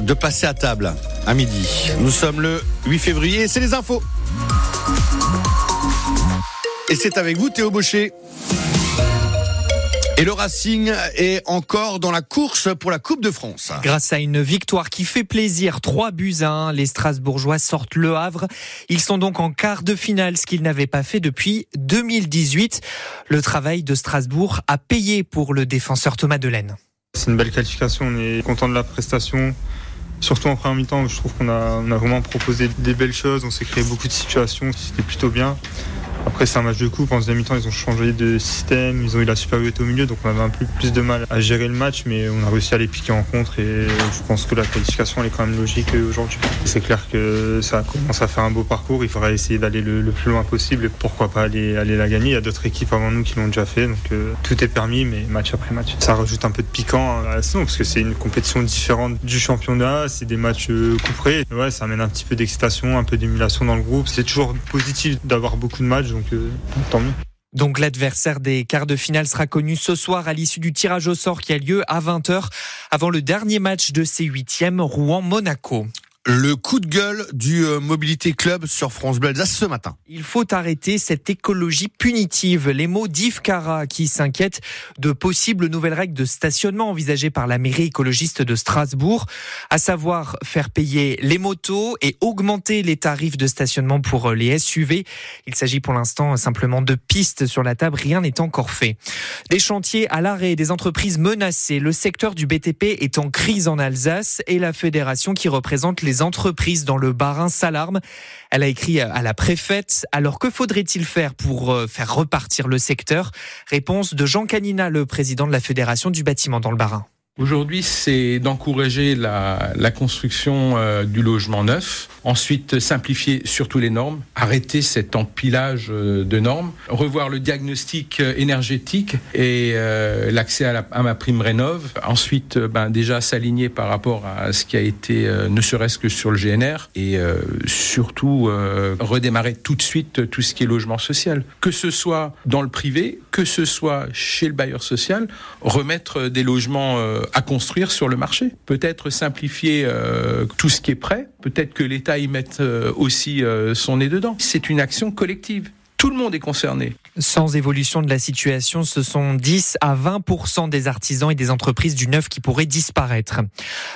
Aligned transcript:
de 0.00 0.14
passer 0.14 0.46
à 0.46 0.54
table 0.54 0.94
à 1.26 1.34
midi. 1.34 1.90
Nous 2.00 2.10
sommes 2.10 2.40
le 2.40 2.62
8 2.86 2.98
février, 2.98 3.48
c'est 3.48 3.60
les 3.60 3.74
infos. 3.74 4.02
Et 6.88 6.96
c'est 6.96 7.18
avec 7.18 7.36
vous 7.36 7.50
Théo 7.50 7.70
Baucher. 7.70 8.12
Et 10.16 10.24
le 10.24 10.32
Racing 10.32 10.92
est 11.14 11.40
encore 11.46 11.98
dans 11.98 12.10
la 12.10 12.20
course 12.20 12.68
pour 12.78 12.90
la 12.90 12.98
Coupe 12.98 13.22
de 13.22 13.30
France. 13.30 13.72
Grâce 13.82 14.12
à 14.12 14.18
une 14.18 14.42
victoire 14.42 14.90
qui 14.90 15.04
fait 15.04 15.24
plaisir, 15.24 15.80
3 15.80 16.10
buts 16.10 16.34
à 16.42 16.50
1, 16.50 16.72
les 16.72 16.84
Strasbourgeois 16.84 17.58
sortent 17.58 17.94
le 17.94 18.16
Havre. 18.16 18.46
Ils 18.90 19.00
sont 19.00 19.16
donc 19.16 19.40
en 19.40 19.50
quart 19.50 19.82
de 19.82 19.94
finale, 19.94 20.36
ce 20.36 20.44
qu'ils 20.44 20.60
n'avaient 20.60 20.86
pas 20.86 21.02
fait 21.02 21.20
depuis 21.20 21.68
2018. 21.78 22.82
Le 23.28 23.40
travail 23.40 23.82
de 23.82 23.94
Strasbourg 23.94 24.60
a 24.66 24.76
payé 24.76 25.22
pour 25.22 25.54
le 25.54 25.64
défenseur 25.64 26.18
Thomas 26.18 26.36
Delaine. 26.36 26.76
C'est 27.14 27.30
une 27.30 27.38
belle 27.38 27.50
qualification, 27.50 28.06
on 28.06 28.18
est 28.18 28.42
content 28.44 28.68
de 28.68 28.74
la 28.74 28.82
prestation. 28.82 29.54
Surtout 30.20 30.48
en 30.48 30.56
première 30.56 30.76
mi-temps, 30.76 31.08
je 31.08 31.16
trouve 31.16 31.32
qu'on 31.34 31.48
a, 31.48 31.78
a 31.78 31.96
vraiment 31.96 32.20
proposé 32.20 32.68
des 32.78 32.94
belles 32.94 33.12
choses, 33.12 33.44
on 33.44 33.50
s'est 33.50 33.64
créé 33.64 33.82
beaucoup 33.84 34.06
de 34.06 34.12
situations, 34.12 34.70
c'était 34.72 35.02
plutôt 35.02 35.30
bien. 35.30 35.56
Après, 36.26 36.46
c'est 36.46 36.58
un 36.58 36.62
match 36.62 36.78
de 36.78 36.88
coupe. 36.88 37.12
En 37.12 37.16
deuxième 37.16 37.38
mi-temps, 37.38 37.56
ils 37.56 37.66
ont 37.66 37.70
changé 37.70 38.12
de 38.12 38.38
système. 38.38 39.02
Ils 39.02 39.16
ont 39.16 39.20
eu 39.20 39.24
la 39.24 39.36
supériorité 39.36 39.82
au 39.82 39.86
milieu, 39.86 40.06
donc 40.06 40.18
on 40.24 40.28
avait 40.28 40.40
un 40.40 40.48
peu 40.48 40.66
plus 40.78 40.92
de 40.92 41.00
mal 41.00 41.26
à 41.30 41.40
gérer 41.40 41.68
le 41.68 41.74
match, 41.74 42.04
mais 42.06 42.28
on 42.28 42.46
a 42.46 42.50
réussi 42.50 42.74
à 42.74 42.78
les 42.78 42.88
piquer 42.88 43.12
en 43.12 43.22
contre. 43.22 43.58
Et 43.58 43.86
je 43.86 44.22
pense 44.26 44.46
que 44.46 44.54
la 44.54 44.64
qualification, 44.64 45.20
elle 45.20 45.28
est 45.28 45.36
quand 45.36 45.46
même 45.46 45.58
logique 45.58 45.92
aujourd'hui. 46.08 46.38
C'est 46.64 46.80
clair 46.80 47.00
que 47.10 47.60
ça 47.62 47.82
commence 47.90 48.22
à 48.22 48.28
faire 48.28 48.44
un 48.44 48.50
beau 48.50 48.64
parcours. 48.64 49.04
Il 49.04 49.10
faudra 49.10 49.32
essayer 49.32 49.58
d'aller 49.58 49.80
le, 49.80 50.10
plus 50.10 50.30
loin 50.30 50.42
possible 50.42 50.86
et 50.86 50.88
pourquoi 50.88 51.30
pas 51.30 51.42
aller, 51.42 51.76
aller 51.76 51.96
la 51.96 52.08
gagner. 52.08 52.30
Il 52.30 52.32
y 52.32 52.36
a 52.36 52.40
d'autres 52.40 52.66
équipes 52.66 52.92
avant 52.92 53.10
nous 53.10 53.22
qui 53.22 53.36
l'ont 53.36 53.46
déjà 53.46 53.64
fait, 53.64 53.86
donc 53.86 53.96
euh, 54.12 54.32
tout 54.42 54.62
est 54.62 54.68
permis, 54.68 55.04
mais 55.04 55.24
match 55.28 55.54
après 55.54 55.74
match. 55.74 55.96
Ça 55.98 56.14
rajoute 56.14 56.44
un 56.44 56.50
peu 56.50 56.62
de 56.62 56.68
piquant 56.68 57.20
à 57.20 57.36
la 57.36 57.42
saison 57.42 57.60
parce 57.60 57.76
que 57.76 57.84
c'est 57.84 58.00
une 58.00 58.14
compétition 58.14 58.62
différente 58.62 59.16
du 59.24 59.38
championnat. 59.38 60.08
C'est 60.08 60.26
des 60.26 60.36
matchs 60.36 60.68
euh, 60.70 60.96
couperés. 61.04 61.44
Ouais, 61.52 61.70
ça 61.70 61.84
amène 61.84 62.00
un 62.00 62.08
petit 62.08 62.24
peu 62.24 62.36
d'excitation, 62.36 62.98
un 62.98 63.04
peu 63.04 63.16
d'émulation 63.16 63.64
dans 63.64 63.76
le 63.76 63.82
groupe. 63.82 64.08
C'est 64.08 64.24
toujours 64.24 64.54
positif 64.70 65.18
d'avoir 65.24 65.56
beaucoup 65.56 65.82
de 65.82 65.88
matchs 65.88 66.09
donc 66.10 66.32
euh. 66.32 66.50
Donc 67.52 67.78
l'adversaire 67.78 68.40
des 68.40 68.64
quarts 68.64 68.86
de 68.86 68.96
finale 68.96 69.26
sera 69.26 69.46
connu 69.46 69.76
ce 69.76 69.94
soir 69.94 70.28
à 70.28 70.32
l'issue 70.32 70.60
du 70.60 70.72
tirage 70.72 71.08
au 71.08 71.14
sort 71.14 71.40
qui 71.40 71.52
a 71.52 71.58
lieu 71.58 71.82
à 71.88 72.00
20h 72.00 72.44
avant 72.90 73.10
le 73.10 73.22
dernier 73.22 73.58
match 73.58 73.92
de 73.92 74.04
ces 74.04 74.24
huitièmes 74.24 74.80
Rouen-Monaco. 74.80 75.86
Le 76.26 76.54
coup 76.54 76.80
de 76.80 76.86
gueule 76.86 77.24
du 77.32 77.64
euh, 77.64 77.80
Mobilité 77.80 78.34
Club 78.34 78.66
sur 78.66 78.92
France 78.92 79.18
Bleu 79.18 79.30
Alsace 79.30 79.52
ce 79.52 79.64
matin. 79.64 79.96
Il 80.06 80.22
faut 80.22 80.44
arrêter 80.52 80.98
cette 80.98 81.30
écologie 81.30 81.88
punitive. 81.88 82.68
Les 82.68 82.86
mots 82.86 83.08
d'Yves 83.08 83.40
Cara 83.40 83.86
qui 83.86 84.06
s'inquiète 84.06 84.60
de 84.98 85.12
possibles 85.12 85.68
nouvelles 85.68 85.94
règles 85.94 86.12
de 86.12 86.26
stationnement 86.26 86.90
envisagées 86.90 87.30
par 87.30 87.46
la 87.46 87.56
mairie 87.56 87.84
écologiste 87.84 88.42
de 88.42 88.54
Strasbourg, 88.54 89.24
à 89.70 89.78
savoir 89.78 90.36
faire 90.44 90.68
payer 90.68 91.18
les 91.22 91.38
motos 91.38 91.96
et 92.02 92.18
augmenter 92.20 92.82
les 92.82 92.98
tarifs 92.98 93.38
de 93.38 93.46
stationnement 93.46 94.02
pour 94.02 94.32
les 94.32 94.58
SUV. 94.58 95.06
Il 95.46 95.54
s'agit 95.54 95.80
pour 95.80 95.94
l'instant 95.94 96.36
simplement 96.36 96.82
de 96.82 96.96
pistes 96.96 97.46
sur 97.46 97.62
la 97.62 97.74
table, 97.74 97.96
rien 97.98 98.20
n'est 98.20 98.42
encore 98.42 98.72
fait. 98.72 98.98
Des 99.48 99.58
chantiers 99.58 100.06
à 100.10 100.20
l'arrêt, 100.20 100.54
des 100.54 100.70
entreprises 100.70 101.16
menacées. 101.16 101.78
Le 101.78 101.92
secteur 101.92 102.34
du 102.34 102.46
BTP 102.46 102.82
est 103.00 103.16
en 103.16 103.30
crise 103.30 103.68
en 103.68 103.78
Alsace 103.78 104.42
et 104.46 104.58
la 104.58 104.74
fédération 104.74 105.32
qui 105.32 105.48
représente 105.48 106.02
les 106.02 106.09
les 106.10 106.22
entreprises 106.22 106.84
dans 106.84 106.96
le 106.96 107.12
Barin 107.12 107.48
s'alarment. 107.48 108.00
Elle 108.50 108.64
a 108.64 108.66
écrit 108.66 109.00
à 109.00 109.22
la 109.22 109.32
préfète. 109.32 110.06
Alors 110.10 110.40
que 110.40 110.50
faudrait-il 110.50 111.04
faire 111.04 111.34
pour 111.34 111.72
euh, 111.72 111.86
faire 111.86 112.12
repartir 112.12 112.66
le 112.66 112.78
secteur? 112.78 113.30
Réponse 113.68 114.14
de 114.14 114.26
Jean 114.26 114.44
Canina, 114.44 114.90
le 114.90 115.06
président 115.06 115.46
de 115.46 115.52
la 115.52 115.60
Fédération 115.60 116.10
du 116.10 116.24
bâtiment 116.24 116.58
dans 116.58 116.72
le 116.72 116.76
Barin. 116.76 117.06
Aujourd'hui, 117.40 117.82
c'est 117.82 118.38
d'encourager 118.38 119.14
la, 119.14 119.72
construction 119.96 120.74
euh, 120.76 121.04
du 121.04 121.22
logement 121.22 121.64
neuf, 121.64 122.10
ensuite 122.22 122.80
simplifier 122.80 123.40
surtout 123.46 123.78
les 123.78 123.88
normes, 123.88 124.20
arrêter 124.34 124.82
cet 124.82 125.16
empilage 125.16 125.86
euh, 125.88 126.22
de 126.22 126.38
normes, 126.38 126.70
revoir 126.90 127.30
le 127.30 127.40
diagnostic 127.40 128.20
euh, 128.20 128.34
énergétique 128.36 129.16
et 129.32 129.74
l'accès 130.30 130.66
à, 130.66 130.86
à, 130.90 131.02
ma 131.02 131.14
prime 131.14 131.40
rénov, 131.40 131.94
ensuite 132.04 132.58
ben, 132.58 132.90
déjà 132.90 133.22
s'aligner 133.22 133.70
par 133.70 133.88
rapport 133.88 134.26
à 134.26 134.52
ce 134.52 134.66
qui 134.66 134.76
a 134.76 134.80
été 134.80 135.26
ne 135.48 135.60
serait-ce 135.62 135.98
que 135.98 136.10
sur 136.10 136.30
le 136.30 136.36
GNR 136.36 136.90
et 136.94 137.18
surtout 137.66 138.50
redémarrer 139.00 139.54
tout 139.54 139.74
de 139.74 139.82
suite 139.82 140.28
tout 140.30 140.42
ce 140.42 140.54
qui 140.54 140.64
est 140.64 140.66
logement 140.66 140.98
social, 140.98 141.44
que 141.60 141.70
ce 141.70 141.90
soit 141.90 142.34
dans 142.44 142.62
le 142.62 142.68
privé, 142.68 143.20
que 143.30 143.44
ce 143.44 143.64
soit 143.64 144.06
chez 144.12 144.46
le 144.46 144.52
bailleur 144.52 144.82
social, 144.82 145.28
remettre 145.62 146.28
des 146.28 146.42
logements 146.42 146.98
à 147.34 147.42
construire 147.42 147.90
sur 147.90 148.08
le 148.08 148.16
marché. 148.16 148.52
Peut-être 148.66 149.10
simplifier 149.10 149.84
euh, 149.84 150.46
tout 150.56 150.68
ce 150.68 150.80
qui 150.80 150.92
est 150.92 150.96
prêt, 150.96 151.28
peut-être 151.42 151.74
que 151.74 151.84
l'État 151.84 152.18
y 152.18 152.28
mette 152.28 152.60
euh, 152.60 152.92
aussi 152.96 153.42
euh, 153.42 153.74
son 153.74 153.98
nez 153.98 154.08
dedans. 154.08 154.36
C'est 154.38 154.70
une 154.70 154.80
action 154.80 155.10
collective. 155.10 155.70
Tout 155.96 156.10
le 156.10 156.16
monde 156.16 156.34
est 156.34 156.40
concerné. 156.40 156.94
Sans 157.20 157.54
évolution 157.54 158.00
de 158.00 158.08
la 158.08 158.18
situation, 158.18 158.82
ce 158.82 159.02
sont 159.02 159.34
10 159.34 159.76
à 159.82 159.94
20% 159.94 160.70
des 160.70 160.88
artisans 160.88 161.30
et 161.30 161.34
des 161.34 161.50
entreprises 161.50 161.94
du 161.94 162.08
neuf 162.08 162.30
qui 162.30 162.40
pourraient 162.40 162.64
disparaître. 162.64 163.42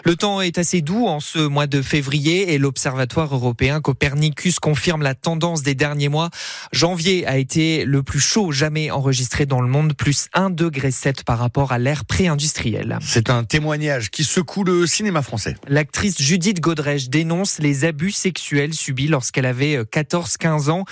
Le 0.05 0.15
temps 0.15 0.43
est 0.43 0.59
assez 0.59 0.83
doux 0.83 1.07
en 1.07 1.21
ce 1.21 1.39
mois 1.39 1.67
de 1.67 1.81
février 1.81 2.53
et 2.53 2.59
l'Observatoire 2.59 3.35
européen 3.35 3.81
Copernicus 3.81 4.59
confirme 4.59 5.03
la 5.03 5.15
tendance 5.15 5.63
des 5.63 5.75
derniers 5.75 6.11
mois. 6.11 6.29
Janvier 6.73 7.27
a 7.27 7.39
été 7.39 7.87
le 7.87 8.03
plus 8.03 8.21
chaud 8.21 8.53
jamais 8.53 8.91
enregistré 8.91 9.47
dans 9.47 9.63
le 9.63 9.69
monde, 9.69 9.95
plus 9.95 10.29
1 10.35 10.51
degré 10.51 10.91
7 10.91 11.25
par 11.25 11.39
rapport 11.39 11.73
à 11.73 11.79
l'ère 11.79 12.05
pré-industrielle. 12.05 12.99
C'est 13.01 13.31
un 13.31 13.45
témoignage 13.45 14.11
qui 14.11 14.25
secoue 14.25 14.65
le 14.65 14.87
cinéma 14.87 15.23
français. 15.23 15.57
L'actrice 15.67 16.21
Judith 16.21 16.61
Godrèche 16.61 17.09
dénonce 17.09 17.59
les 17.59 17.87
abus 17.87 18.13
sexuels 18.13 18.75
subis 18.75 19.09
lorsqu'elle 19.09 19.47
avait 19.47 19.83
14-15 19.83 20.69
ans. 20.69 20.85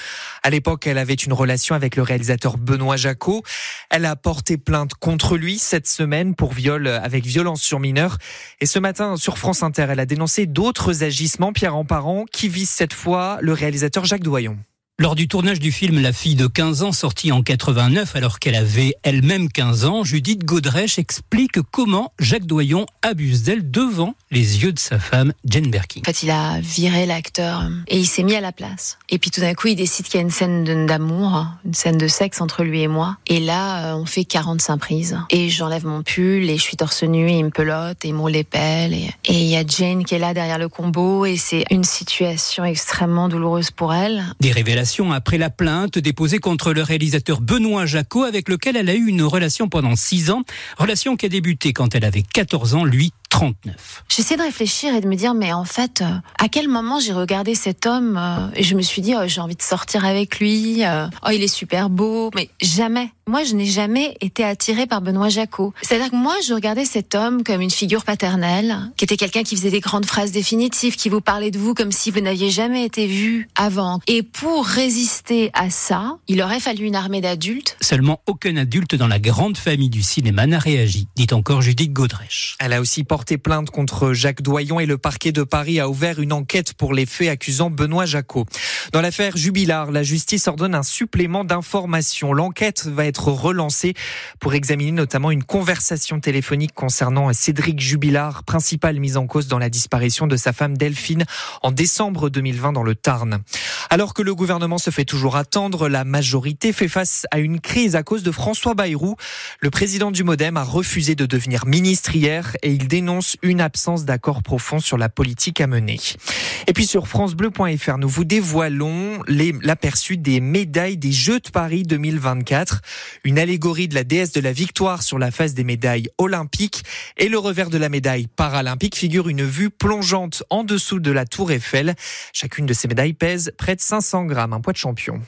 À 0.43 0.49
l'époque, 0.49 0.87
elle 0.87 0.99
avait 0.99 1.12
une 1.12 1.34
relation 1.34 1.75
avec 1.75 1.94
le 1.94 2.03
réalisateur 2.03 2.21
Benoît 2.58 2.96
Jacot. 2.96 3.42
Elle 3.90 4.04
a 4.04 4.16
porté 4.16 4.56
plainte 4.56 4.94
contre 4.94 5.36
lui 5.36 5.58
cette 5.58 5.86
semaine 5.86 6.34
pour 6.34 6.52
viol 6.52 6.86
avec 6.86 7.24
violence 7.24 7.62
sur 7.62 7.80
mineur. 7.80 8.18
Et 8.60 8.66
ce 8.66 8.78
matin, 8.78 9.16
sur 9.16 9.38
France 9.38 9.62
Inter, 9.62 9.86
elle 9.90 10.00
a 10.00 10.06
dénoncé 10.06 10.46
d'autres 10.46 11.04
agissements, 11.04 11.52
Pierre 11.52 11.76
Emparent, 11.76 12.24
qui 12.30 12.48
visent 12.48 12.70
cette 12.70 12.92
fois 12.92 13.38
le 13.40 13.52
réalisateur 13.52 14.04
Jacques 14.04 14.22
Doyon. 14.22 14.58
Lors 14.98 15.14
du 15.14 15.26
tournage 15.26 15.58
du 15.58 15.72
film 15.72 16.03
La 16.03 16.12
fille 16.12 16.34
de 16.34 16.47
15 16.47 16.82
ans, 16.82 16.92
sorti 16.92 17.32
en 17.32 17.42
89 17.42 18.14
alors 18.14 18.38
qu'elle 18.38 18.54
avait 18.54 18.94
elle-même 19.03 19.50
15 19.50 19.86
ans, 19.86 20.04
Judith 20.04 20.44
Godrèche 20.44 20.98
explique 20.98 21.62
comment 21.70 22.12
Jacques 22.19 22.44
Doyon 22.44 22.84
abuse 23.00 23.42
d'elle 23.42 23.70
devant 23.70 24.14
les 24.31 24.62
yeux 24.62 24.72
de 24.72 24.78
sa 24.78 24.98
femme, 24.98 25.32
Jane 25.47 25.70
Birkin. 25.70 26.02
En 26.02 26.04
fait, 26.04 26.22
il 26.22 26.31
a 26.31 26.60
viré 26.60 27.06
l'acteur 27.06 27.62
et 27.88 27.98
il 27.98 28.06
s'est 28.06 28.22
mis 28.22 28.34
à 28.34 28.42
la 28.42 28.52
place. 28.52 28.98
Et 29.08 29.19
puis 29.19 29.31
tout 29.31 29.41
d'un 29.41 29.54
coup, 29.54 29.69
il 29.69 29.76
décide 29.76 30.04
qu'il 30.04 30.16
y 30.16 30.19
a 30.19 30.22
une 30.22 30.31
scène 30.31 30.86
d'amour, 30.86 31.47
une 31.64 31.75
scène 31.75 31.97
de 31.97 32.06
sexe 32.06 32.42
entre 32.42 32.62
lui 32.62 32.82
et 32.82 32.88
moi. 32.88 33.16
Et 33.26 33.41
là, 33.41 33.94
euh, 33.94 33.97
on 33.97 34.04
fait 34.04 34.25
45 34.25 34.76
prises. 34.76 35.19
Et 35.31 35.48
j'enlève 35.48 35.86
mon 35.86 36.02
pull 36.02 36.50
et 36.50 36.58
je 36.58 36.62
suis 36.62 36.76
torse 36.76 37.02
nu 37.02 37.31
et 37.31 37.38
il 37.38 37.44
me 37.47 37.50
pelote 37.50 38.04
et 38.04 38.08
il 38.08 38.14
me 38.14 38.20
roule 38.20 38.32
les 38.32 38.44
pelles. 38.44 38.92
Et 38.92 39.10
il 39.25 39.48
y 39.48 39.56
a 39.56 39.64
Jane 39.66 40.04
qui 40.04 40.14
est 40.14 40.19
là 40.19 40.34
derrière 40.34 40.58
le 40.58 40.69
combo 40.69 41.25
et 41.25 41.38
c'est 41.38 41.64
une 41.70 41.84
situation 41.84 42.64
extrêmement 42.66 43.31
douloureuse 43.31 43.70
pour 43.70 43.94
elle. 43.94 44.22
Des 44.41 44.52
révélations 44.52 44.82
après 45.00 45.38
la 45.38 45.48
plainte 45.48 45.98
déposée 45.98 46.38
contre 46.38 46.75
le 46.75 46.82
réalisateur 46.82 47.41
Benoît 47.41 47.86
Jacot, 47.86 48.25
avec 48.25 48.48
lequel 48.48 48.76
elle 48.76 48.91
a 48.91 48.94
eu 48.94 49.06
une 49.06 49.22
relation 49.22 49.69
pendant 49.69 49.97
six 49.97 50.30
ans. 50.30 50.42
Relation 50.76 51.16
qui 51.16 51.26
a 51.26 51.28
débuté 51.30 51.72
quand 51.72 51.94
elle 51.94 52.04
avait 52.04 52.22
14 52.22 52.75
ans, 52.75 52.84
lui 52.84 53.12
39. 53.32 54.04
J'essaie 54.10 54.37
de 54.37 54.43
réfléchir 54.43 54.94
et 54.94 55.00
de 55.00 55.09
me 55.09 55.15
dire, 55.15 55.32
mais 55.32 55.54
en 55.54 55.65
fait, 55.65 56.03
euh, 56.03 56.16
à 56.38 56.48
quel 56.50 56.69
moment 56.69 57.00
j'ai 57.00 57.15
regardé 57.15 57.54
cet 57.54 57.87
homme 57.87 58.19
euh, 58.19 58.48
et 58.54 58.62
je 58.62 58.75
me 58.75 58.82
suis 58.82 59.00
dit, 59.00 59.15
oh, 59.16 59.22
j'ai 59.26 59.41
envie 59.41 59.56
de 59.56 59.62
sortir 59.62 60.04
avec 60.04 60.38
lui, 60.38 60.84
euh, 60.84 61.06
oh, 61.26 61.31
il 61.32 61.43
est 61.43 61.48
super 61.48 61.88
beau, 61.88 62.31
mais 62.34 62.50
jamais. 62.60 63.10
Moi, 63.26 63.44
je 63.44 63.54
n'ai 63.54 63.66
jamais 63.66 64.16
été 64.20 64.44
attirée 64.44 64.87
par 64.87 65.00
Benoît 65.00 65.28
Jacot. 65.28 65.72
C'est-à-dire 65.81 66.10
que 66.10 66.16
moi, 66.16 66.34
je 66.47 66.53
regardais 66.53 66.84
cet 66.84 67.15
homme 67.15 67.43
comme 67.44 67.60
une 67.60 67.70
figure 67.70 68.04
paternelle, 68.04 68.76
qui 68.97 69.04
était 69.04 69.16
quelqu'un 69.16 69.44
qui 69.44 69.56
faisait 69.56 69.70
des 69.70 69.81
grandes 69.81 70.06
phrases 70.06 70.32
définitives, 70.32 70.96
qui 70.96 71.08
vous 71.08 71.20
parlait 71.20 71.52
de 71.52 71.58
vous 71.58 71.73
comme 71.73 71.93
si 71.93 72.11
vous 72.11 72.20
n'aviez 72.20 72.50
jamais 72.50 72.85
été 72.85 73.06
vu 73.06 73.49
avant. 73.55 74.00
Et 74.08 74.25
pour 74.25 74.67
résister 74.67 75.50
à 75.55 75.70
ça, 75.70 76.19
il 76.26 76.43
aurait 76.43 76.61
fallu 76.61 76.85
une 76.85 76.96
armée 76.96 77.20
d'adultes. 77.20 77.76
Seulement 77.81 78.20
aucun 78.26 78.56
adulte 78.56 78.96
dans 78.96 79.06
la 79.06 79.20
grande 79.20 79.56
famille 79.56 79.88
du 79.88 80.02
cinéma 80.02 80.46
n'a 80.49 80.58
réagi, 80.58 81.06
dit 81.17 81.28
encore 81.32 81.62
Judith 81.62 81.93
Godrèche. 81.93 82.56
Elle 82.58 82.73
a 82.73 82.81
aussi 82.81 83.05
porté 83.05 83.21
porté 83.22 83.38
plainte 83.38 83.70
contre 83.70 84.14
Jacques 84.14 84.42
Doyon 84.42 84.80
et 84.80 84.86
le 84.86 84.98
parquet 84.98 85.30
de 85.30 85.44
Paris 85.44 85.78
a 85.78 85.88
ouvert 85.88 86.19
une 86.19 86.32
enquête 86.32 86.74
pour 86.74 86.92
les 86.92 87.06
faits 87.06 87.28
accusant 87.28 87.70
Benoît 87.70 88.04
Jacot. 88.04 88.46
Dans 88.92 89.00
l'affaire 89.00 89.36
Jubilard, 89.36 89.92
la 89.92 90.02
justice 90.02 90.48
ordonne 90.48 90.74
un 90.74 90.82
supplément 90.82 91.44
d'information. 91.44 92.32
L'enquête 92.32 92.84
va 92.84 93.06
être 93.06 93.28
relancée 93.28 93.94
pour 94.40 94.54
examiner 94.54 94.90
notamment 94.90 95.30
une 95.30 95.44
conversation 95.44 96.19
téléphonique 96.19 96.74
concernant 96.74 97.32
Cédric 97.32 97.78
Jubilard, 97.78 98.42
principale 98.42 98.98
mise 98.98 99.16
en 99.16 99.28
cause 99.28 99.46
dans 99.46 99.60
la 99.60 99.70
disparition 99.70 100.26
de 100.26 100.34
sa 100.34 100.52
femme 100.52 100.76
Delphine 100.76 101.25
en 101.62 101.70
décembre 101.70 102.28
2020 102.28 102.72
dans 102.72 102.82
le 102.82 102.96
Tarn. 102.96 103.38
Alors 103.88 104.14
que 104.14 104.22
le 104.22 104.34
gouvernement 104.34 104.78
se 104.78 104.90
fait 104.90 105.04
toujours 105.04 105.36
attendre, 105.36 105.88
la 105.88 106.02
majorité 106.02 106.72
fait 106.72 106.88
face 106.88 107.25
à 107.30 107.38
une 107.38 107.60
crise 107.60 107.94
à 107.94 108.02
cause 108.02 108.25
de 108.25 108.32
François 108.32 108.75
Bayrou. 108.75 109.14
Le 109.60 109.70
président 109.70 110.10
du 110.10 110.25
Modem 110.25 110.56
a 110.56 110.64
refusé 110.64 111.14
de 111.14 111.25
devenir 111.25 111.66
ministre 111.66 112.16
hier 112.16 112.56
et 112.62 112.72
il 112.72 112.88
une 113.43 113.61
absence 113.61 114.05
d'accord 114.05 114.43
profond 114.43 114.79
sur 114.79 114.99
la 114.99 115.09
politique 115.09 115.61
à 115.61 115.67
mener. 115.67 115.99
Et 116.67 116.73
puis 116.73 116.87
sur 116.87 117.09
francebleu.fr, 117.09 117.99
nous 117.99 118.09
vous 118.09 118.25
dévoilons 118.25 119.23
l'aperçu 119.26 120.17
des 120.17 120.41
médailles 120.41 120.97
des 120.97 121.12
Jeux 121.12 121.41
de 121.41 121.50
Paris 121.50 121.82
2024. 121.82 122.81
Une 123.25 123.38
allégorie 123.38 123.88
de 123.88 123.94
la 123.94 124.05
déesse 124.05 124.32
de 124.32 124.41
la 124.41 124.53
victoire 124.53 125.03
sur 125.03 125.19
la 125.19 125.31
face 125.31 125.55
des 125.55 125.64
médailles 125.64 126.09
olympiques 126.19 126.85
et 127.17 127.29
le 127.29 127.38
revers 127.38 127.70
de 127.70 127.79
la 127.79 127.88
médaille 127.88 128.26
paralympique 128.26 128.97
figure 128.97 129.29
une 129.29 129.44
vue 129.44 129.70
plongeante 129.70 130.43
en 130.50 130.64
dessous 130.64 131.00
de 131.00 131.11
la 131.11 131.25
tour 131.26 131.53
Eiffel. 131.53 131.94
Chacune 132.32 132.67
de 132.67 132.73
ces 132.73 132.88
médailles 132.88 133.14
pèse 133.14 133.53
près 133.59 133.76
de 133.76 133.81
500 133.81 134.25
grammes, 134.25 134.53
un 134.53 134.61
poids 134.61 134.73
de 134.73 134.79
champion. 134.79 135.20